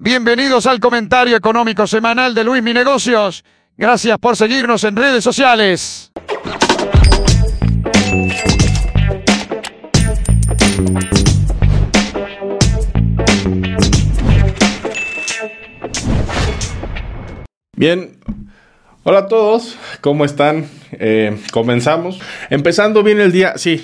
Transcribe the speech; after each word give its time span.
Bienvenidos 0.00 0.66
al 0.66 0.78
comentario 0.78 1.36
económico 1.36 1.84
semanal 1.88 2.32
de 2.32 2.44
Luis 2.44 2.62
Mi 2.62 2.72
Negocios. 2.72 3.44
Gracias 3.76 4.16
por 4.18 4.36
seguirnos 4.36 4.84
en 4.84 4.94
redes 4.94 5.24
sociales. 5.24 6.12
Bien, 17.72 18.20
hola 19.08 19.20
a 19.20 19.26
todos, 19.26 19.78
¿cómo 20.02 20.26
están? 20.26 20.66
Eh, 20.92 21.34
comenzamos. 21.50 22.20
Empezando 22.50 23.02
bien 23.02 23.20
el 23.20 23.32
día, 23.32 23.54
sí, 23.56 23.82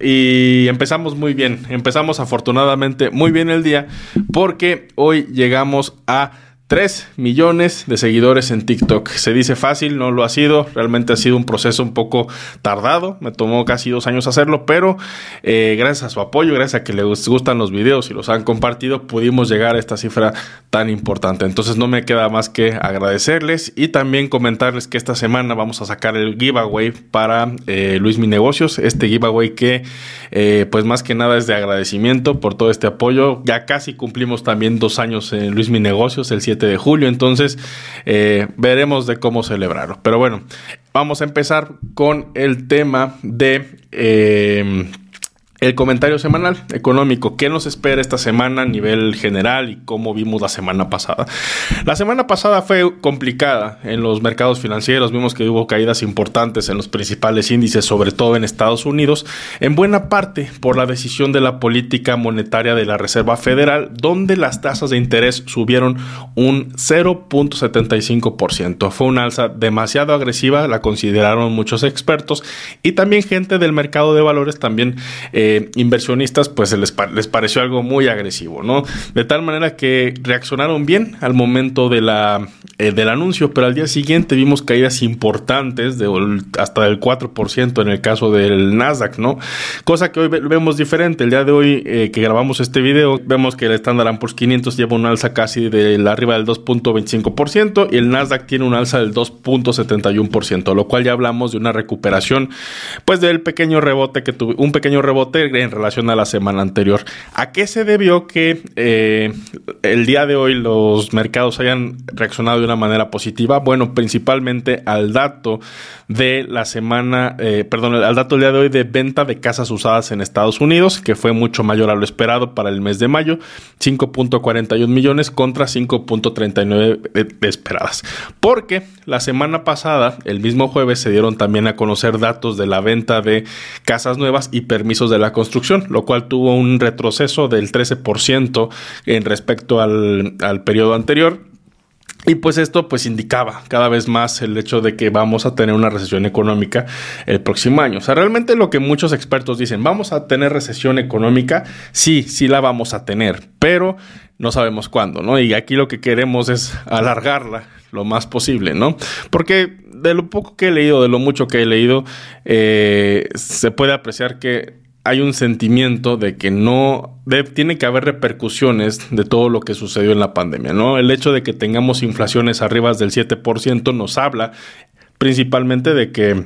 y 0.00 0.68
empezamos 0.68 1.16
muy 1.16 1.34
bien. 1.34 1.66
Empezamos 1.68 2.20
afortunadamente 2.20 3.10
muy 3.10 3.32
bien 3.32 3.50
el 3.50 3.64
día 3.64 3.88
porque 4.32 4.86
hoy 4.94 5.26
llegamos 5.32 5.94
a 6.06 6.30
3 6.72 7.08
millones 7.18 7.84
de 7.86 7.98
seguidores 7.98 8.50
en 8.50 8.64
TikTok. 8.64 9.10
Se 9.10 9.34
dice 9.34 9.56
fácil, 9.56 9.98
no 9.98 10.10
lo 10.10 10.24
ha 10.24 10.30
sido. 10.30 10.66
Realmente 10.74 11.12
ha 11.12 11.16
sido 11.16 11.36
un 11.36 11.44
proceso 11.44 11.82
un 11.82 11.92
poco 11.92 12.28
tardado. 12.62 13.18
Me 13.20 13.30
tomó 13.30 13.66
casi 13.66 13.90
dos 13.90 14.06
años 14.06 14.26
hacerlo, 14.26 14.64
pero 14.64 14.96
eh, 15.42 15.76
gracias 15.78 16.04
a 16.04 16.08
su 16.08 16.20
apoyo, 16.20 16.54
gracias 16.54 16.80
a 16.80 16.82
que 16.82 16.94
les 16.94 17.28
gustan 17.28 17.58
los 17.58 17.72
videos 17.72 18.10
y 18.10 18.14
los 18.14 18.30
han 18.30 18.42
compartido, 18.42 19.02
pudimos 19.02 19.50
llegar 19.50 19.76
a 19.76 19.78
esta 19.78 19.98
cifra 19.98 20.32
tan 20.70 20.88
importante. 20.88 21.44
Entonces 21.44 21.76
no 21.76 21.88
me 21.88 22.06
queda 22.06 22.30
más 22.30 22.48
que 22.48 22.72
agradecerles 22.72 23.74
y 23.76 23.88
también 23.88 24.28
comentarles 24.28 24.88
que 24.88 24.96
esta 24.96 25.14
semana 25.14 25.52
vamos 25.52 25.82
a 25.82 25.84
sacar 25.84 26.16
el 26.16 26.38
giveaway 26.38 26.92
para 26.92 27.52
eh, 27.66 27.98
Luis 28.00 28.16
Mi 28.16 28.28
Negocios. 28.28 28.78
Este 28.78 29.08
giveaway 29.08 29.50
que 29.50 29.82
eh, 30.30 30.66
pues 30.70 30.86
más 30.86 31.02
que 31.02 31.14
nada 31.14 31.36
es 31.36 31.46
de 31.46 31.54
agradecimiento 31.54 32.40
por 32.40 32.54
todo 32.54 32.70
este 32.70 32.86
apoyo. 32.86 33.42
Ya 33.44 33.66
casi 33.66 33.92
cumplimos 33.92 34.42
también 34.42 34.78
dos 34.78 34.98
años 34.98 35.34
en 35.34 35.54
Luis 35.54 35.68
Mi 35.68 35.78
Negocios, 35.78 36.30
el 36.30 36.40
7 36.40 36.61
de 36.66 36.76
julio, 36.76 37.08
entonces 37.08 37.58
eh, 38.06 38.48
veremos 38.56 39.06
de 39.06 39.18
cómo 39.18 39.42
celebrarlo. 39.42 40.00
Pero 40.02 40.18
bueno, 40.18 40.42
vamos 40.92 41.20
a 41.20 41.24
empezar 41.24 41.72
con 41.94 42.28
el 42.34 42.68
tema 42.68 43.16
de 43.22 43.76
eh, 43.92 44.90
el 45.62 45.74
comentario 45.76 46.18
semanal 46.18 46.64
económico. 46.74 47.36
¿Qué 47.36 47.48
nos 47.48 47.66
espera 47.66 48.00
esta 48.00 48.18
semana 48.18 48.62
a 48.62 48.64
nivel 48.64 49.14
general 49.14 49.70
y 49.70 49.76
cómo 49.84 50.12
vimos 50.12 50.42
la 50.42 50.48
semana 50.48 50.90
pasada? 50.90 51.24
La 51.84 51.94
semana 51.94 52.26
pasada 52.26 52.62
fue 52.62 52.98
complicada 53.00 53.78
en 53.84 54.02
los 54.02 54.22
mercados 54.22 54.58
financieros. 54.58 55.12
Vimos 55.12 55.34
que 55.34 55.48
hubo 55.48 55.68
caídas 55.68 56.02
importantes 56.02 56.68
en 56.68 56.78
los 56.78 56.88
principales 56.88 57.52
índices, 57.52 57.84
sobre 57.84 58.10
todo 58.10 58.34
en 58.34 58.42
Estados 58.42 58.86
Unidos, 58.86 59.24
en 59.60 59.76
buena 59.76 60.08
parte 60.08 60.50
por 60.58 60.76
la 60.76 60.84
decisión 60.84 61.30
de 61.30 61.40
la 61.40 61.60
política 61.60 62.16
monetaria 62.16 62.74
de 62.74 62.84
la 62.84 62.98
Reserva 62.98 63.36
Federal, 63.36 63.90
donde 63.92 64.36
las 64.36 64.62
tasas 64.62 64.90
de 64.90 64.96
interés 64.96 65.44
subieron 65.46 65.96
un 66.34 66.72
0.75%. 66.72 68.90
Fue 68.90 69.06
una 69.06 69.22
alza 69.22 69.48
demasiado 69.48 70.12
agresiva, 70.12 70.66
la 70.66 70.80
consideraron 70.80 71.52
muchos 71.52 71.84
expertos 71.84 72.42
y 72.82 72.90
también 72.92 73.22
gente 73.22 73.58
del 73.58 73.72
mercado 73.72 74.16
de 74.16 74.22
valores 74.22 74.58
también. 74.58 74.96
Eh, 75.32 75.51
inversionistas 75.76 76.48
pues 76.48 76.76
les, 76.76 76.94
les, 77.14 77.26
pareció 77.26 77.62
algo 77.62 77.82
muy 77.82 78.08
agresivo, 78.08 78.62
¿no? 78.62 78.84
De 79.14 79.24
tal 79.24 79.42
manera 79.42 79.76
que 79.76 80.14
reaccionaron 80.22 80.86
bien 80.86 81.16
al 81.20 81.34
momento 81.34 81.88
de 81.88 82.00
la, 82.00 82.48
eh, 82.78 82.92
del 82.92 83.08
anuncio, 83.08 83.52
pero 83.52 83.66
al 83.66 83.74
día 83.74 83.86
siguiente 83.86 84.34
vimos 84.34 84.62
caídas 84.62 85.02
importantes 85.02 85.98
de 85.98 86.08
hasta 86.58 86.82
del 86.82 87.00
4% 87.00 87.82
en 87.82 87.88
el 87.88 88.00
caso 88.00 88.30
del 88.32 88.76
Nasdaq, 88.76 89.18
¿no? 89.18 89.38
Cosa 89.84 90.12
que 90.12 90.20
hoy 90.20 90.28
vemos 90.28 90.76
diferente. 90.76 91.24
El 91.24 91.30
día 91.30 91.44
de 91.44 91.52
hoy 91.52 91.82
eh, 91.86 92.10
que 92.12 92.20
grabamos 92.20 92.60
este 92.60 92.80
video, 92.80 93.20
vemos 93.24 93.56
que 93.56 93.66
el 93.66 93.72
Standard 93.72 94.18
Poor's 94.18 94.34
500 94.34 94.76
lleva 94.76 94.96
un 94.96 95.06
alza 95.06 95.32
casi 95.32 95.68
de 95.68 96.02
arriba 96.08 96.34
del 96.34 96.46
2.25% 96.46 97.88
y 97.90 97.96
el 97.96 98.10
Nasdaq 98.10 98.46
tiene 98.46 98.64
un 98.64 98.74
alza 98.74 98.98
del 98.98 99.14
2.71%, 99.14 100.74
lo 100.74 100.88
cual 100.88 101.04
ya 101.04 101.12
hablamos 101.12 101.52
de 101.52 101.58
una 101.58 101.72
recuperación 101.72 102.50
pues 103.04 103.20
del 103.20 103.40
pequeño 103.40 103.80
rebote 103.80 104.22
que 104.22 104.32
tuvo, 104.32 104.54
un 104.56 104.72
pequeño 104.72 105.02
rebote 105.02 105.41
en 105.42 105.70
relación 105.70 106.10
a 106.10 106.16
la 106.16 106.24
semana 106.24 106.62
anterior. 106.62 107.04
¿A 107.34 107.52
qué 107.52 107.66
se 107.66 107.84
debió 107.84 108.26
que 108.26 108.62
eh, 108.76 109.32
el 109.82 110.06
día 110.06 110.26
de 110.26 110.36
hoy 110.36 110.54
los 110.54 111.12
mercados 111.12 111.60
hayan 111.60 111.98
reaccionado 112.06 112.58
de 112.58 112.64
una 112.64 112.76
manera 112.76 113.10
positiva? 113.10 113.58
Bueno, 113.58 113.94
principalmente 113.94 114.82
al 114.86 115.12
dato 115.12 115.60
de 116.08 116.44
la 116.48 116.64
semana, 116.64 117.36
eh, 117.38 117.64
perdón, 117.68 117.94
al 117.96 118.14
dato 118.14 118.36
del 118.36 118.42
día 118.42 118.52
de 118.52 118.58
hoy 118.58 118.68
de 118.68 118.84
venta 118.84 119.24
de 119.24 119.40
casas 119.40 119.70
usadas 119.70 120.12
en 120.12 120.20
Estados 120.20 120.60
Unidos, 120.60 121.00
que 121.00 121.14
fue 121.14 121.32
mucho 121.32 121.64
mayor 121.64 121.90
a 121.90 121.94
lo 121.94 122.04
esperado 122.04 122.54
para 122.54 122.68
el 122.68 122.80
mes 122.80 122.98
de 122.98 123.08
mayo, 123.08 123.38
5.41 123.80 124.86
millones 124.88 125.30
contra 125.30 125.66
5.39 125.66 127.46
esperadas. 127.46 128.02
Porque 128.40 128.82
la 129.04 129.20
semana 129.20 129.64
pasada, 129.64 130.18
el 130.24 130.40
mismo 130.40 130.68
jueves, 130.68 131.00
se 131.00 131.10
dieron 131.10 131.36
también 131.36 131.66
a 131.66 131.76
conocer 131.76 132.18
datos 132.18 132.56
de 132.56 132.66
la 132.66 132.80
venta 132.80 133.20
de 133.20 133.44
casas 133.84 134.18
nuevas 134.18 134.48
y 134.52 134.62
permisos 134.62 135.10
de 135.10 135.18
la 135.18 135.31
construcción, 135.32 135.86
lo 135.88 136.04
cual 136.04 136.28
tuvo 136.28 136.54
un 136.54 136.80
retroceso 136.80 137.48
del 137.48 137.72
13% 137.72 138.68
en 139.06 139.24
respecto 139.24 139.80
al, 139.80 140.36
al 140.40 140.62
periodo 140.64 140.94
anterior. 140.94 141.52
Y 142.24 142.36
pues 142.36 142.56
esto 142.56 142.88
pues 142.88 143.04
indicaba 143.04 143.64
cada 143.66 143.88
vez 143.88 144.06
más 144.06 144.42
el 144.42 144.56
hecho 144.56 144.80
de 144.80 144.94
que 144.94 145.10
vamos 145.10 145.44
a 145.44 145.56
tener 145.56 145.74
una 145.74 145.90
recesión 145.90 146.24
económica 146.24 146.86
el 147.26 147.40
próximo 147.40 147.82
año. 147.82 147.98
O 147.98 148.00
sea, 148.00 148.14
realmente 148.14 148.54
lo 148.54 148.70
que 148.70 148.78
muchos 148.78 149.12
expertos 149.12 149.58
dicen, 149.58 149.82
vamos 149.82 150.12
a 150.12 150.28
tener 150.28 150.52
recesión 150.52 151.00
económica, 151.00 151.64
sí, 151.90 152.22
sí 152.22 152.46
la 152.46 152.60
vamos 152.60 152.94
a 152.94 153.04
tener, 153.04 153.48
pero 153.58 153.96
no 154.38 154.52
sabemos 154.52 154.88
cuándo, 154.88 155.22
¿no? 155.22 155.40
Y 155.40 155.52
aquí 155.52 155.74
lo 155.74 155.88
que 155.88 156.00
queremos 156.00 156.48
es 156.48 156.78
alargarla 156.86 157.64
lo 157.90 158.04
más 158.04 158.26
posible, 158.26 158.74
¿no? 158.74 158.96
Porque 159.30 159.78
de 159.92 160.14
lo 160.14 160.30
poco 160.30 160.56
que 160.56 160.68
he 160.68 160.70
leído, 160.70 161.02
de 161.02 161.08
lo 161.08 161.18
mucho 161.18 161.48
que 161.48 161.62
he 161.62 161.66
leído, 161.66 162.04
eh, 162.44 163.28
se 163.34 163.72
puede 163.72 163.92
apreciar 163.92 164.38
que 164.38 164.81
hay 165.04 165.20
un 165.20 165.34
sentimiento 165.34 166.16
de 166.16 166.36
que 166.36 166.50
no 166.50 167.18
tiene 167.54 167.76
que 167.76 167.86
haber 167.86 168.04
repercusiones 168.04 169.10
de 169.10 169.24
todo 169.24 169.48
lo 169.48 169.60
que 169.60 169.74
sucedió 169.74 170.12
en 170.12 170.20
la 170.20 170.32
pandemia, 170.32 170.72
¿no? 170.72 170.98
El 170.98 171.10
hecho 171.10 171.32
de 171.32 171.42
que 171.42 171.52
tengamos 171.52 172.02
inflaciones 172.02 172.62
arriba 172.62 172.92
del 172.94 173.10
7% 173.10 173.94
nos 173.94 174.18
habla 174.18 174.52
principalmente 175.18 175.94
de 175.94 176.12
que 176.12 176.44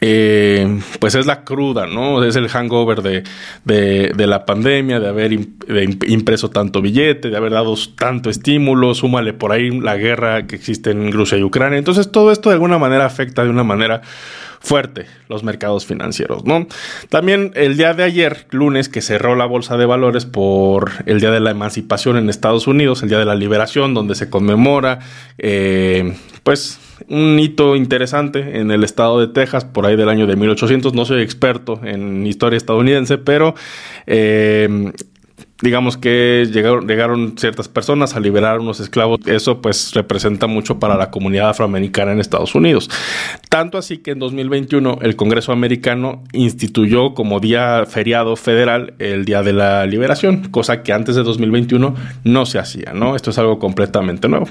eh, 0.00 0.80
pues 1.00 1.14
es 1.14 1.26
la 1.26 1.44
cruda, 1.44 1.86
¿no? 1.86 2.22
Es 2.24 2.36
el 2.36 2.48
hangover 2.48 3.02
de, 3.02 3.24
de, 3.64 4.26
la 4.26 4.44
pandemia, 4.44 5.00
de 5.00 5.08
haber 5.08 5.32
impreso 5.32 6.50
tanto 6.50 6.82
billete, 6.82 7.30
de 7.30 7.36
haber 7.36 7.52
dado 7.52 7.74
tanto 7.96 8.30
estímulo, 8.30 8.94
súmale 8.94 9.32
por 9.32 9.52
ahí 9.52 9.70
la 9.70 9.96
guerra 9.96 10.46
que 10.46 10.56
existe 10.56 10.90
en 10.90 11.12
Rusia 11.12 11.38
y 11.38 11.42
Ucrania. 11.42 11.78
Entonces 11.78 12.10
todo 12.10 12.32
esto 12.32 12.50
de 12.50 12.54
alguna 12.54 12.78
manera 12.78 13.06
afecta 13.06 13.44
de 13.44 13.50
una 13.50 13.64
manera 13.64 14.02
fuerte 14.60 15.06
los 15.28 15.44
mercados 15.44 15.86
financieros, 15.86 16.44
¿no? 16.44 16.66
También 17.08 17.52
el 17.54 17.76
día 17.76 17.94
de 17.94 18.02
ayer, 18.02 18.46
lunes, 18.50 18.88
que 18.88 19.00
cerró 19.00 19.36
la 19.36 19.46
bolsa 19.46 19.76
de 19.76 19.86
valores 19.86 20.26
por 20.26 20.90
el 21.06 21.20
día 21.20 21.30
de 21.30 21.40
la 21.40 21.50
emancipación 21.50 22.16
en 22.16 22.28
Estados 22.28 22.66
Unidos, 22.66 23.02
el 23.02 23.08
día 23.08 23.18
de 23.18 23.24
la 23.24 23.34
liberación, 23.34 23.94
donde 23.94 24.14
se 24.14 24.28
conmemora, 24.28 24.98
eh, 25.38 26.16
pues 26.42 26.80
un 27.08 27.38
hito 27.38 27.76
interesante 27.76 28.58
en 28.58 28.70
el 28.70 28.84
estado 28.84 29.20
de 29.20 29.28
Texas 29.28 29.64
por 29.64 29.86
ahí 29.86 29.96
del 29.96 30.08
año 30.08 30.26
de 30.26 30.36
1800. 30.36 30.94
No 30.94 31.04
soy 31.04 31.22
experto 31.22 31.80
en 31.84 32.26
historia 32.26 32.56
estadounidense, 32.56 33.18
pero 33.18 33.54
eh, 34.06 34.92
digamos 35.62 35.96
que 35.96 36.46
llegaron, 36.52 36.86
llegaron 36.86 37.38
ciertas 37.38 37.68
personas 37.68 38.14
a 38.14 38.20
liberar 38.20 38.56
a 38.56 38.60
unos 38.60 38.80
esclavos. 38.80 39.20
Eso 39.26 39.62
pues 39.62 39.92
representa 39.94 40.46
mucho 40.46 40.78
para 40.78 40.96
la 40.96 41.10
comunidad 41.10 41.50
afroamericana 41.50 42.12
en 42.12 42.20
Estados 42.20 42.54
Unidos. 42.54 42.90
Tanto 43.48 43.78
así 43.78 43.98
que 43.98 44.10
en 44.10 44.18
2021 44.18 44.98
el 45.00 45.16
Congreso 45.16 45.52
americano 45.52 46.22
instituyó 46.32 47.14
como 47.14 47.40
día 47.40 47.84
feriado 47.86 48.36
federal 48.36 48.94
el 48.98 49.24
Día 49.24 49.42
de 49.42 49.54
la 49.54 49.86
Liberación, 49.86 50.48
cosa 50.50 50.82
que 50.82 50.92
antes 50.92 51.16
de 51.16 51.22
2021 51.22 51.94
no 52.24 52.46
se 52.46 52.58
hacía, 52.58 52.92
¿no? 52.92 53.16
Esto 53.16 53.30
es 53.30 53.38
algo 53.38 53.58
completamente 53.58 54.28
nuevo. 54.28 54.48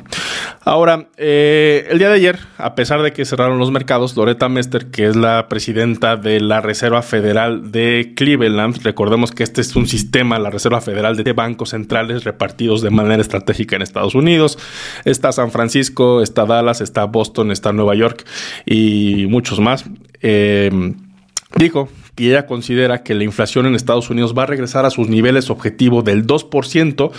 Ahora, 0.62 1.08
eh, 1.18 1.88
el 1.90 2.00
día 2.00 2.10
de 2.10 2.16
ayer, 2.16 2.40
a 2.58 2.74
pesar 2.74 3.02
de 3.04 3.14
que 3.14 3.26
cerraron 3.26 3.60
los 3.60 3.72
mercados, 3.72 4.18
Loretta 4.18 4.50
Mester, 4.50 4.88
que 4.88 5.06
es 5.06 5.16
la 5.16 5.48
presidenta 5.50 6.16
de 6.16 6.40
la 6.40 6.62
Reserva 6.62 7.04
Federal 7.04 7.72
de 7.72 8.14
Cleveland, 8.16 8.82
recordemos 8.84 9.32
que 9.32 9.44
este 9.44 9.62
es 9.62 9.76
un 9.76 9.88
sistema, 9.88 10.40
la 10.40 10.50
Reserva 10.50 10.82
Federal 10.82 10.95
de 10.96 11.34
bancos 11.34 11.70
centrales 11.70 12.24
repartidos 12.24 12.82
de 12.82 12.90
manera 12.90 13.22
estratégica 13.22 13.76
en 13.76 13.82
Estados 13.82 14.16
Unidos. 14.16 14.58
Está 15.04 15.32
San 15.32 15.52
Francisco, 15.52 16.22
está 16.22 16.46
Dallas, 16.46 16.82
está 16.82 17.06
Boston, 17.06 17.52
está 17.52 17.74
Nueva 17.74 17.96
York 17.96 18.26
y 18.66 19.26
muchos 19.28 19.60
más. 19.60 19.86
Eh, 20.22 20.72
dijo 21.58 21.90
que 22.16 22.30
ella 22.30 22.48
considera 22.48 23.04
que 23.04 23.14
la 23.14 23.26
inflación 23.26 23.66
en 23.66 23.76
Estados 23.76 24.10
Unidos 24.10 24.34
va 24.36 24.44
a 24.44 24.48
regresar 24.48 24.86
a 24.86 24.90
sus 24.90 25.10
niveles 25.10 25.50
objetivo 25.50 26.02
del 26.02 26.26
2% 26.26 27.12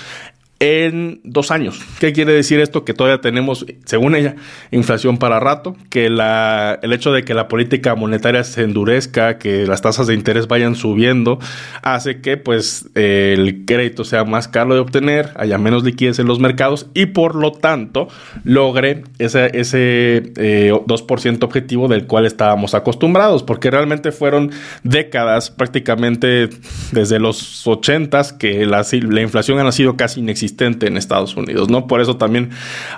en 0.59 1.21
dos 1.23 1.51
años. 1.51 1.83
¿Qué 2.01 2.13
quiere 2.13 2.33
decir 2.33 2.61
esto? 2.61 2.85
Que 2.85 2.95
todavía 2.95 3.21
tenemos, 3.21 3.67
según 3.85 4.15
ella, 4.15 4.37
inflación 4.71 5.19
para 5.19 5.39
rato, 5.39 5.77
que 5.91 6.09
la, 6.09 6.79
el 6.83 6.93
hecho 6.95 7.13
de 7.13 7.25
que 7.25 7.35
la 7.35 7.47
política 7.49 7.95
monetaria 7.95 8.43
se 8.43 8.63
endurezca, 8.63 9.37
que 9.37 9.67
las 9.67 9.83
tasas 9.83 10.07
de 10.07 10.15
interés 10.15 10.49
vayan 10.49 10.75
subiendo, 10.75 11.39
hace 11.83 12.21
que 12.23 12.39
pues 12.39 12.89
el 12.95 13.65
crédito 13.67 14.05
sea 14.05 14.25
más 14.25 14.49
caro 14.49 14.75
de 14.75 14.81
obtener, 14.81 15.33
haya 15.37 15.59
menos 15.59 15.85
liquidez 15.85 16.19
en 16.19 16.27
los 16.27 16.41
mercados 16.41 16.87
y 16.95 17.07
por 17.07 17.35
lo 17.35 17.53
tanto 17.53 18.09
logre 18.45 19.05
ese, 19.19 19.51
ese 19.59 20.33
2% 20.35 21.35
eh, 21.35 21.39
objetivo 21.43 21.89
del 21.89 22.07
cual 22.07 22.25
estábamos 22.25 22.75
acostumbrados, 22.75 23.43
porque 23.43 23.71
realmente 23.71 24.11
fueron 24.11 24.53
décadas 24.85 25.51
prácticamente 25.51 26.49
desde 26.93 27.19
los 27.19 27.67
80s 27.67 28.39
que 28.39 28.65
la, 28.65 28.87
la 29.11 29.21
inflación 29.21 29.59
ha 29.59 29.73
sido 29.73 29.97
casi 29.97 30.21
inexistente 30.21 30.46
en 30.59 30.97
Estados 30.97 31.37
Unidos, 31.37 31.69
¿no? 31.69 31.87
Por 31.87 32.01
eso 32.01 32.17
también 32.17 32.51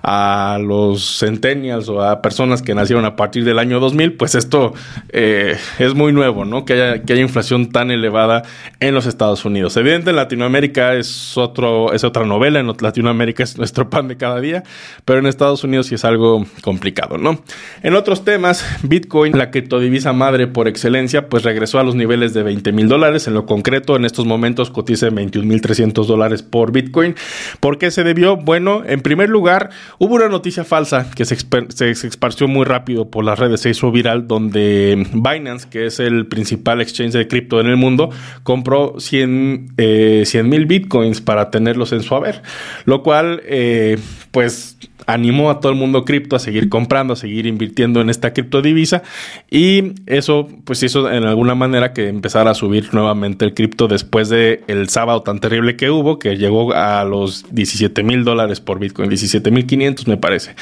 a 0.02 0.58
los 0.60 1.18
centennials 1.18 1.88
o 1.88 2.02
a 2.02 2.22
personas 2.22 2.62
que 2.62 2.74
nacieron 2.74 3.04
a 3.04 3.16
partir 3.16 3.44
del 3.44 3.58
año 3.58 3.80
2000, 3.80 4.14
pues 4.14 4.34
esto 4.34 4.74
eh, 5.10 5.56
es 5.78 5.94
muy 5.94 6.12
nuevo, 6.12 6.44
¿no? 6.44 6.64
Que 6.64 6.74
haya, 6.74 7.02
que 7.02 7.12
haya 7.12 7.22
inflación 7.22 7.70
tan 7.70 7.90
elevada 7.90 8.42
en 8.80 8.94
los 8.94 9.06
Estados 9.06 9.44
Unidos. 9.44 9.76
Evidente, 9.76 10.12
Latinoamérica 10.12 10.94
es, 10.94 11.36
otro, 11.36 11.92
es 11.92 12.04
otra 12.04 12.24
novela, 12.24 12.60
en 12.60 12.72
Latinoamérica 12.80 13.42
es 13.42 13.58
nuestro 13.58 13.90
pan 13.90 14.08
de 14.08 14.16
cada 14.16 14.40
día, 14.40 14.62
pero 15.04 15.18
en 15.18 15.26
Estados 15.26 15.64
Unidos 15.64 15.86
sí 15.86 15.94
es 15.94 16.04
algo 16.04 16.46
complicado, 16.62 17.18
¿no? 17.18 17.42
En 17.82 17.94
otros 17.94 18.24
temas, 18.24 18.64
Bitcoin, 18.82 19.36
la 19.36 19.50
criptodivisa 19.50 20.12
madre 20.12 20.46
por 20.46 20.68
excelencia, 20.68 21.28
pues 21.28 21.42
regresó 21.42 21.78
a 21.78 21.82
los 21.82 21.94
niveles 21.94 22.34
de 22.34 22.42
20 22.42 22.72
mil 22.72 22.88
dólares. 22.88 23.26
En 23.26 23.34
lo 23.34 23.46
concreto, 23.46 23.96
en 23.96 24.04
estos 24.04 24.26
momentos 24.26 24.70
cotiza 24.70 25.06
en 25.06 25.14
21 25.14 25.46
mil 25.48 25.60
300 25.60 26.06
dólares 26.06 26.42
por 26.42 26.72
Bitcoin. 26.72 27.14
¿Por 27.60 27.78
qué 27.78 27.90
se 27.90 28.04
debió? 28.04 28.36
Bueno, 28.36 28.82
en 28.86 29.00
primer 29.00 29.28
lugar, 29.28 29.70
hubo 29.98 30.14
una 30.14 30.28
noticia 30.28 30.64
falsa 30.64 31.10
que 31.14 31.24
se, 31.24 31.36
se, 31.36 32.06
esparció 32.06 32.48
muy 32.48 32.64
rápido 32.64 33.10
por 33.10 33.24
las 33.24 33.38
redes, 33.38 33.60
se 33.60 33.70
hizo 33.70 33.90
viral, 33.90 34.26
donde 34.26 35.06
Binance, 35.12 35.68
que 35.68 35.86
es 35.86 36.00
el 36.00 36.26
principal 36.26 36.80
exchange 36.80 37.12
de 37.12 37.28
cripto 37.28 37.60
en 37.60 37.66
el 37.66 37.76
mundo, 37.76 38.10
compró 38.42 38.94
100 38.98 39.74
eh, 39.76 40.24
mil 40.44 40.66
bitcoins 40.66 41.20
para 41.20 41.50
tenerlos 41.50 41.92
en 41.92 42.02
su 42.02 42.14
haber, 42.14 42.42
lo 42.84 43.02
cual, 43.02 43.42
eh, 43.44 43.98
pues 44.30 44.78
animó 45.08 45.50
a 45.50 45.58
todo 45.60 45.72
el 45.72 45.78
mundo 45.78 46.04
cripto 46.04 46.36
a 46.36 46.38
seguir 46.38 46.68
comprando, 46.68 47.14
a 47.14 47.16
seguir 47.16 47.46
invirtiendo 47.46 48.02
en 48.02 48.10
esta 48.10 48.34
criptodivisa 48.34 49.02
y 49.50 49.94
eso 50.06 50.48
pues 50.64 50.82
hizo 50.82 51.10
en 51.10 51.24
alguna 51.24 51.54
manera 51.54 51.94
que 51.94 52.08
empezara 52.08 52.50
a 52.50 52.54
subir 52.54 52.92
nuevamente 52.92 53.46
el 53.46 53.54
cripto 53.54 53.88
después 53.88 54.28
de 54.28 54.62
el 54.68 54.90
sábado 54.90 55.22
tan 55.22 55.40
terrible 55.40 55.76
que 55.76 55.90
hubo 55.90 56.18
que 56.18 56.36
llegó 56.36 56.74
a 56.74 57.04
los 57.04 57.27
17 57.50 58.02
mil 58.02 58.24
dólares 58.24 58.60
por 58.60 58.78
Bitcoin, 58.78 59.08
17 59.08 59.50
mil 59.50 59.66
500 59.66 60.06
me 60.06 60.16
parece. 60.16 60.54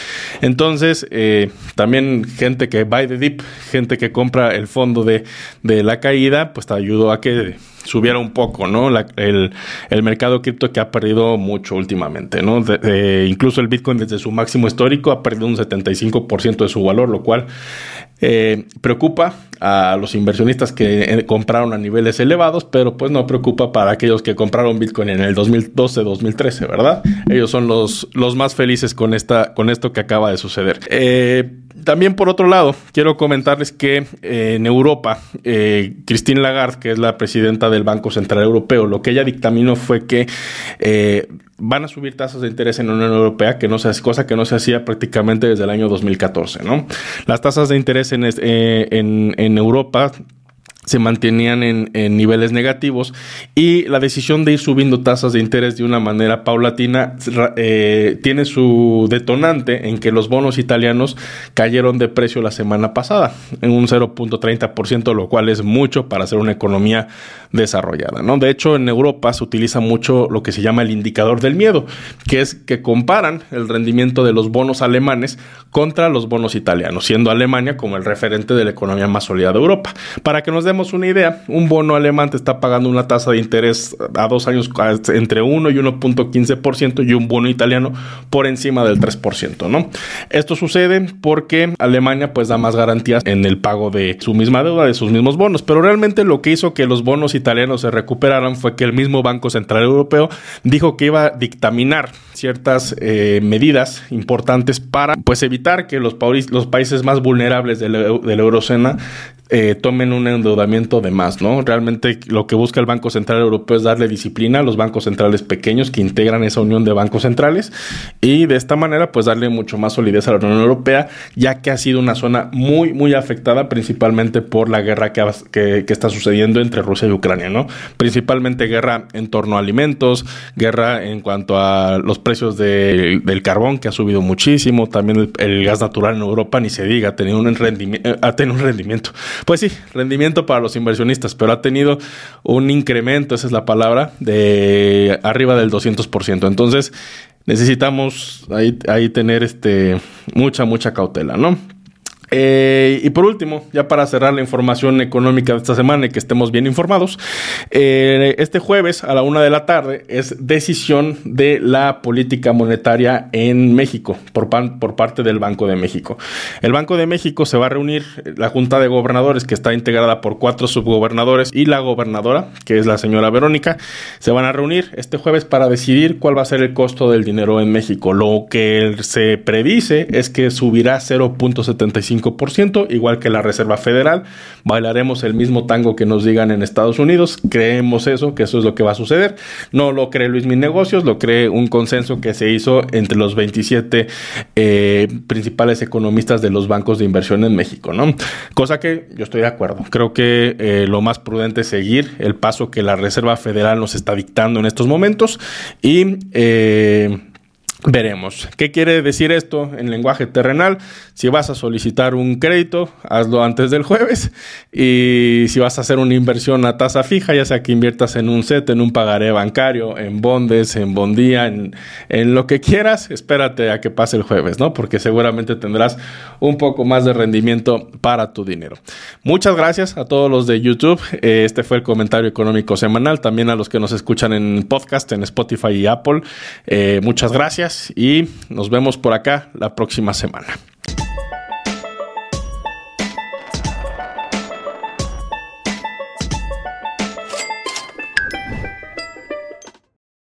Entonces 0.43 1.07
eh, 1.11 1.51
también 1.75 2.25
gente 2.25 2.69
que 2.69 2.85
buy 2.85 3.07
the 3.07 3.19
dip, 3.19 3.43
gente 3.71 3.99
que 3.99 4.13
compra 4.13 4.55
el 4.55 4.67
fondo 4.67 5.05
de, 5.05 5.25
de 5.63 5.83
la 5.83 6.01
caída 6.01 6.53
pues 6.53 6.67
te 6.67 6.75
ayudó 6.75 7.13
a 7.13 7.21
que 7.21 7.57
subiera 7.87 8.19
un 8.19 8.33
poco, 8.33 8.67
¿no? 8.67 8.89
el, 9.17 9.53
mercado 10.03 10.43
cripto 10.43 10.73
que 10.73 10.81
ha 10.81 10.91
perdido 10.91 11.37
mucho 11.37 11.75
últimamente, 11.77 12.43
¿no? 12.43 12.59
incluso 13.27 13.61
el 13.61 13.69
Bitcoin 13.69 13.99
desde 13.99 14.19
su 14.19 14.31
máximo 14.31 14.67
histórico 14.67 15.11
ha 15.11 15.23
perdido 15.23 15.47
un 15.47 15.57
75% 15.57 16.57
de 16.57 16.69
su 16.69 16.83
valor, 16.85 17.09
lo 17.09 17.23
cual 17.23 17.47
eh, 18.21 18.65
preocupa 18.81 19.35
a 19.61 19.99
los 20.01 20.15
inversionistas 20.15 20.73
que 20.73 21.03
eh, 21.03 21.27
compraron 21.27 21.75
a 21.75 21.79
niveles 21.79 22.19
elevados, 22.19 22.65
pero 22.65 22.97
pues 22.97 23.11
no 23.11 23.27
preocupa 23.27 23.73
para 23.73 23.91
aquellos 23.91 24.23
que 24.23 24.35
compraron 24.35 24.79
Bitcoin 24.79 25.11
en 25.11 25.21
el 25.21 25.35
2012-2013, 25.35 26.69
¿verdad? 26.69 27.03
Ellos 27.29 27.51
son 27.51 27.67
los, 27.67 28.09
los 28.15 28.35
más 28.35 28.55
felices 28.55 28.95
con, 28.95 29.13
esta, 29.13 29.53
con 29.55 29.69
esto 29.69 29.93
que 29.93 30.01
acaba 30.01 30.31
de 30.31 30.39
suceder. 30.39 30.81
Eh, 30.89 31.51
también 31.87 32.15
por 32.15 32.29
otro 32.29 32.47
lado, 32.47 32.77
quiero 32.93 33.17
comentarles 33.17 33.73
que 33.73 34.07
en 34.21 34.67
Europa, 34.67 35.21
Christine 36.05 36.41
Lagarde, 36.43 36.79
que 36.81 36.91
es 36.91 36.99
la 36.99 37.17
presidenta 37.17 37.71
del 37.71 37.85
Banco 37.85 38.11
Central 38.11 38.43
Europeo, 38.43 38.85
lo 38.87 39.01
que 39.01 39.13
ella 39.13 39.25
dictaminó 39.25 39.77
fue 39.77 40.07
que 40.07 40.27
van 41.59 41.85
a 41.85 41.89
subir 41.89 42.17
tasas 42.17 42.43
de 42.43 42.49
interés 42.49 42.79
en 42.79 42.89
la 42.89 42.95
Unión 42.95 43.13
Europea, 43.13 43.59
que 43.59 43.69
no 43.69 43.79
se, 43.79 44.01
cosa 44.03 44.27
que 44.27 44.37
no 44.37 44.45
se 44.45 44.57
hacía 44.57 44.85
prácticamente 44.85 45.47
desde 45.47 45.65
el 45.65 45.71
año 45.71 45.89
2014, 45.89 46.63
¿no? 46.65 46.87
Las 47.27 47.41
tasas 47.41 47.69
de 47.69 47.77
interés 47.77 48.13
en, 48.13 48.25
eh, 48.25 48.89
en, 48.91 49.35
en 49.39 49.59
Europa 49.59 50.13
se 50.87 51.01
mantenían 51.01 51.63
en, 51.63 52.17
niveles 52.17 52.53
negativos 52.53 53.13
y 53.55 53.83
la 53.85 53.99
decisión 53.99 54.45
de 54.45 54.53
ir 54.53 54.59
subiendo 54.61 55.01
tasas 55.01 55.33
de 55.33 55.41
interés 55.41 55.77
de 55.77 55.85
una 55.85 55.99
manera 55.99 56.45
paulatina 56.45 57.17
eh, 57.57 58.19
tiene 58.23 58.45
su 58.45 59.09
detonante 59.11 59.89
en 59.89 59.99
que 59.99 60.13
los 60.13 60.29
bonos 60.29 60.59
italianos 60.59 61.17
cayeron 61.55 61.99
de 61.99 62.09
precio 62.09 62.41
la 62.41 62.53
semana 62.53 62.95
pasada 62.95 63.35
en 63.61 63.73
un 63.73 63.89
0.30%, 63.89 65.15
lo 65.15 65.29
cual 65.29 65.49
es 65.49 65.63
mucho 65.63 66.09
para 66.09 66.27
ser 66.27 66.39
una 66.39 66.53
economía 66.53 67.09
desarrollada. 67.51 68.23
¿no? 68.23 68.39
De 68.39 68.49
hecho, 68.49 68.77
en 68.77 68.89
Europa 68.89 69.33
se 69.33 69.43
utiliza 69.43 69.81
mucho 69.81 70.29
lo 70.31 70.45
que 70.45 70.53
se 70.53 70.63
llama 70.63 70.83
el 70.83 70.93
indicador 70.93 71.41
del 71.41 71.57
miedo, 71.57 71.87
que 72.29 72.41
es 72.41 72.55
que 72.55 72.81
comparan 72.81 73.43
el 73.51 73.69
rendimiento 73.69 74.25
de 74.25 74.33
los 74.33 74.51
bonos 74.51 74.83
alemanes 74.83 75.39
contra 75.71 76.09
los 76.09 76.29
bonos 76.29 76.55
italianos, 76.55 77.07
siendo 77.07 77.33
Alemania 77.33 77.77
como 77.77 77.97
el 77.97 78.05
referente 78.05 78.55
de 78.55 78.65
la 78.65 78.71
economía 78.71 79.09
más 79.09 79.25
sólida 79.25 79.53
de 79.53 79.59
Europa. 79.59 79.93
Para 80.23 80.43
que 80.43 80.53
nos 80.53 80.65
demos 80.65 80.76
una 80.93 81.07
idea, 81.07 81.43
un 81.49 81.69
bono 81.69 81.95
alemán 81.95 82.31
te 82.31 82.37
está 82.37 82.61
pagando 82.61 82.89
una 82.89 83.09
tasa 83.09 83.31
de 83.33 83.39
interés 83.39 83.97
a 84.15 84.29
dos 84.29 84.49
años 84.49 84.71
entre 85.13 85.43
1 85.43 85.71
y 85.71 85.75
1.15% 85.75 87.09
y 87.09 87.15
un 87.15 87.29
bono 87.29 87.49
italiano 87.49 87.93
por 88.31 88.47
encima 88.47 88.85
del 88.85 89.01
3%, 89.01 89.69
¿no? 89.69 89.91
Esto 90.31 90.57
sucede 90.57 91.07
porque 91.21 91.75
Alemania 91.79 92.33
pues 92.33 92.49
da 92.49 92.59
más 92.59 92.77
garantías 92.77 93.23
en 93.27 93.45
el 93.45 93.59
pago 93.59 93.91
de 93.91 94.17
su 94.21 94.35
misma 94.35 94.63
deuda, 94.63 94.87
de 94.87 94.95
sus 94.95 95.11
mismos 95.11 95.37
bonos, 95.37 95.63
pero 95.63 95.83
realmente 95.83 96.25
lo 96.25 96.43
que 96.43 96.51
hizo 96.51 96.75
que 96.75 96.87
los 96.87 97.05
bonos 97.05 97.35
italianos 97.35 97.81
se 97.81 97.91
recuperaran 97.91 98.57
fue 98.57 98.77
que 98.77 98.85
el 98.85 98.93
mismo 98.93 99.23
Banco 99.23 99.51
Central 99.51 99.83
Europeo 99.83 100.29
dijo 100.65 100.97
que 100.97 101.07
iba 101.07 101.25
a 101.25 101.31
dictaminar 101.31 102.11
ciertas 102.35 102.95
eh, 103.01 103.41
medidas 103.43 104.05
importantes 104.11 104.81
para 104.81 105.15
pues 105.17 105.43
evitar 105.43 105.87
que 105.87 106.01
los, 106.01 106.17
los 106.51 106.67
países 106.67 107.03
más 107.03 107.21
vulnerables 107.21 107.79
de 107.79 107.89
la, 107.89 107.99
de 107.99 108.37
la 108.37 108.43
eurozona 108.43 108.97
eh, 109.49 109.77
tomen 109.77 110.13
un 110.13 110.27
endeudamiento 110.27 111.01
de 111.01 111.13
más, 111.13 111.41
¿no? 111.41 111.63
Realmente 111.63 112.19
lo 112.27 112.49
que 112.49 112.57
busca 112.57 112.81
el 112.81 112.87
Banco 112.87 113.11
Central 113.11 113.41
Europeo 113.41 113.77
es 113.77 113.85
darle 113.85 114.09
disciplina 114.09 114.59
a 114.59 114.63
los 114.65 114.77
bancos 114.77 115.05
centrales 115.05 115.43
pequeños 115.43 115.93
que 115.93 116.01
integran 116.01 116.43
esa 116.43 116.61
unión 116.61 116.85
de 116.85 116.93
bancos 116.93 117.23
centrales 117.23 117.73
y 118.21 118.47
de 118.47 118.57
esta 118.57 118.75
manera 118.75 119.13
pues 119.13 119.27
darle 119.27 119.49
mucho 119.49 119.79
más 119.79 119.93
solidez 119.93 120.27
a 120.27 120.33
la 120.33 120.39
Unión 120.39 120.61
Europea, 120.61 121.09
ya 121.37 121.63
que 121.63 121.71
ha 121.71 121.77
sido 121.77 122.01
una 122.01 122.17
zona 122.17 122.51
muy, 122.53 122.93
muy 122.93 123.15
afectada 123.15 123.69
principalmente 123.69 124.43
por 124.43 124.69
la 124.69 124.81
guerra 124.81 125.13
que, 125.13 125.85
que, 125.87 125.93
está 125.93 126.11
sucediendo 126.11 126.61
entre 126.61 126.83
Rusia 126.83 127.07
y 127.07 127.13
Ucrania, 127.13 127.49
¿no? 127.49 127.69
Principalmente 127.97 128.67
guerra 128.67 129.07
en 129.13 129.29
torno 129.29 129.57
a 129.57 129.61
alimentos, 129.61 130.27
guerra 130.57 131.05
en 131.05 131.21
cuanto 131.21 131.57
a 131.57 131.99
los 131.99 132.19
precios 132.19 132.57
del 132.57 133.43
carbón 133.45 133.79
que 133.79 133.87
ha 133.87 133.93
subido 133.93 134.23
muchísimo, 134.23 134.89
también 134.89 135.31
el, 135.39 135.65
gas 135.65 135.81
natural 135.81 136.17
en 136.17 136.23
Europa, 136.23 136.59
ni 136.59 136.69
se 136.69 136.85
diga, 136.85 137.11
ha 137.11 137.17
tenido 137.17 137.39
un 137.39 137.55
rendimiento, 137.55 138.17
ha 138.23 138.35
tenido 138.35 138.57
un 138.57 138.63
rendimiento 138.63 139.13
pues 139.45 139.61
sí, 139.61 139.71
rendimiento 139.93 140.47
para 140.47 140.61
los 140.61 140.77
inversionistas, 140.77 141.35
pero 141.35 141.53
ha 141.53 141.63
tenido 141.63 141.99
un 142.43 142.71
incremento, 142.71 143.35
esa 143.35 143.47
es 143.47 143.53
la 143.53 143.65
palabra, 143.65 144.13
de 144.21 145.19
arriba 145.23 145.57
del 145.57 145.71
200%. 145.71 146.47
Entonces, 146.47 146.93
necesitamos 147.47 148.47
ahí, 148.51 148.79
ahí 148.89 149.09
tener 149.09 149.43
este, 149.43 150.01
mucha, 150.35 150.65
mucha 150.65 150.93
cautela, 150.93 151.37
¿no? 151.37 151.59
Eh, 152.31 153.01
y 153.03 153.11
por 153.11 153.25
último, 153.25 153.65
ya 153.73 153.89
para 153.89 154.07
cerrar 154.07 154.35
la 154.35 154.41
información 154.41 155.01
económica 155.01 155.53
de 155.53 155.59
esta 155.59 155.75
semana 155.75 156.07
y 156.07 156.09
que 156.11 156.19
estemos 156.19 156.51
bien 156.51 156.67
informados, 156.67 157.19
eh, 157.71 158.35
este 158.39 158.59
jueves 158.59 159.05
a 159.05 159.15
la 159.15 159.23
una 159.23 159.41
de 159.41 159.51
la 159.51 159.67
tarde 159.67 160.05
es 160.09 160.47
decisión 160.47 161.19
de 161.25 161.61
la 161.61 162.03
política 162.03 162.53
monetaria 162.53 163.29
en 163.33 163.75
México 163.75 164.17
por, 164.33 164.49
por 164.79 164.97
parte 164.97 165.23
del 165.23 165.39
Banco 165.39 165.67
de 165.67 165.77
México. 165.77 166.19
El 166.63 166.73
Banco 166.73 166.97
de 166.97 167.07
México 167.07 167.47
se 167.47 167.59
va 167.59 167.67
a 167.67 167.69
reunir, 167.69 168.05
la 168.37 168.49
Junta 168.49 168.81
de 168.81 168.89
Gobernadores, 168.89 169.45
que 169.45 169.55
está 169.55 169.73
integrada 169.73 170.21
por 170.21 170.39
cuatro 170.39 170.67
subgobernadores 170.67 171.51
y 171.53 171.67
la 171.67 171.81
gobernadora, 171.81 172.49
que 172.65 172.79
es 172.79 172.87
la 172.87 172.99
señora 172.99 173.31
Verónica, 173.31 173.77
se 174.19 174.31
van 174.31 174.45
a 174.45 174.53
reunir 174.53 174.91
este 174.97 175.17
jueves 175.17 175.45
para 175.45 175.69
decidir 175.69 176.19
cuál 176.19 176.37
va 176.37 176.43
a 176.43 176.47
ser 176.47 176.63
el 176.63 176.73
costo 176.73 177.11
del 177.11 177.25
dinero 177.25 177.61
en 177.61 177.71
México. 177.71 178.13
Lo 178.13 178.47
que 178.51 178.97
se 179.01 179.39
predice 179.39 180.07
es 180.11 180.31
que 180.31 180.51
subirá 180.51 180.99
0.75 180.99 182.16
0.25%, 182.21 182.87
igual 182.91 183.19
que 183.19 183.31
la 183.31 183.43
Reserva 183.43 183.77
Federal. 183.77 184.25
Bailaremos 184.65 185.25
el 185.25 185.35
mismo 185.35 185.67
tango 185.67 185.97
que 185.97 186.07
nos 186.07 186.25
digan 186.25 186.51
en 186.51 186.63
Estados 186.63 186.99
Unidos. 186.99 187.39
Creemos 187.49 188.07
eso, 188.07 188.35
que 188.35 188.45
eso 188.45 188.59
es 188.59 188.65
lo 188.65 188.75
que 188.75 188.83
va 188.83 188.93
a 188.93 188.95
suceder. 188.95 189.37
No 189.73 189.93
lo 189.93 190.11
cree 190.11 190.29
Luis 190.29 190.47
Mis 190.47 190.59
Negocios, 190.59 191.05
lo 191.05 191.19
cree 191.19 191.49
un 191.49 191.67
consenso 191.69 192.21
que 192.21 192.35
se 192.35 192.51
hizo 192.51 192.83
entre 192.93 193.19
los 193.19 193.35
27 193.35 194.07
eh, 194.57 195.09
principales 195.27 195.83
economistas 195.83 196.43
de 196.43 196.51
los 196.51 196.69
bancos 196.69 196.99
de 196.99 197.05
inversión 197.05 197.45
en 197.45 197.55
México, 197.55 197.93
¿no? 197.93 198.15
Cosa 198.55 198.81
que 198.81 199.09
yo 199.17 199.25
estoy 199.25 199.43
de 199.43 199.47
acuerdo. 199.47 199.85
Creo 199.91 200.13
que 200.13 200.57
eh, 200.59 200.87
lo 200.89 201.01
más 201.01 201.19
prudente 201.19 201.63
es 201.63 201.69
seguir 201.69 202.17
el 202.19 202.35
paso 202.35 202.71
que 202.71 202.83
la 202.83 202.97
Reserva 202.97 203.37
Federal 203.37 203.81
nos 203.81 203.95
está 203.95 204.15
dictando 204.15 204.61
en 204.61 204.67
estos 204.67 204.87
momentos 204.87 205.39
y 205.83 206.19
eh, 206.33 207.19
Veremos. 207.89 208.49
¿Qué 208.57 208.73
quiere 208.73 209.01
decir 209.01 209.31
esto 209.31 209.71
en 209.79 209.93
lenguaje 209.93 210.27
terrenal? 210.27 210.79
Si 211.15 211.29
vas 211.29 211.51
a 211.51 211.55
solicitar 211.55 212.17
un 212.17 212.41
crédito, 212.41 212.91
hazlo 213.09 213.45
antes 213.45 213.71
del 213.71 213.85
jueves. 213.85 214.33
Y 214.73 215.45
si 215.49 215.61
vas 215.61 215.79
a 215.79 215.83
hacer 215.83 216.01
una 216.01 216.15
inversión 216.15 216.67
a 216.67 216.79
tasa 216.79 217.05
fija, 217.05 217.33
ya 217.33 217.45
sea 217.45 217.63
que 217.63 217.71
inviertas 217.71 218.17
en 218.17 218.29
un 218.29 218.43
set, 218.43 218.69
en 218.71 218.81
un 218.81 218.91
pagaré 218.91 219.31
bancario, 219.31 219.97
en 219.99 220.21
bondes, 220.21 220.75
en 220.75 220.95
bondía, 220.95 221.47
en, 221.47 221.75
lo 222.35 222.49
que 222.49 222.59
quieras, 222.59 223.09
espérate 223.13 223.71
a 223.71 223.81
que 223.81 223.91
pase 223.91 224.17
el 224.17 224.25
jueves, 224.25 224.59
¿no? 224.59 224.75
Porque 224.75 224.99
seguramente 224.99 225.55
tendrás 225.55 225.97
un 226.41 226.59
poco 226.59 226.85
más 226.85 227.05
de 227.05 227.13
rendimiento 227.13 227.89
para 228.01 228.33
tu 228.33 228.45
dinero. 228.45 228.77
Muchas 229.23 229.55
gracias 229.55 229.97
a 229.97 230.07
todos 230.07 230.29
los 230.29 230.49
de 230.49 230.61
YouTube. 230.61 231.01
Eh, 231.23 231.45
este 231.45 231.63
fue 231.63 231.77
el 231.77 231.85
comentario 231.85 232.29
económico 232.29 232.77
semanal. 232.77 233.21
También 233.21 233.49
a 233.49 233.55
los 233.55 233.69
que 233.69 233.79
nos 233.79 233.93
escuchan 233.93 234.33
en 234.33 234.65
podcast, 234.69 235.13
en 235.13 235.23
Spotify 235.23 235.69
y 235.69 235.87
Apple. 235.87 236.23
Eh, 236.67 237.01
muchas 237.05 237.31
y 237.95 238.29
nos 238.49 238.71
vemos 238.71 238.97
por 238.99 239.13
acá 239.13 239.51
la 239.55 239.75
próxima 239.75 240.15
semana. 240.15 240.49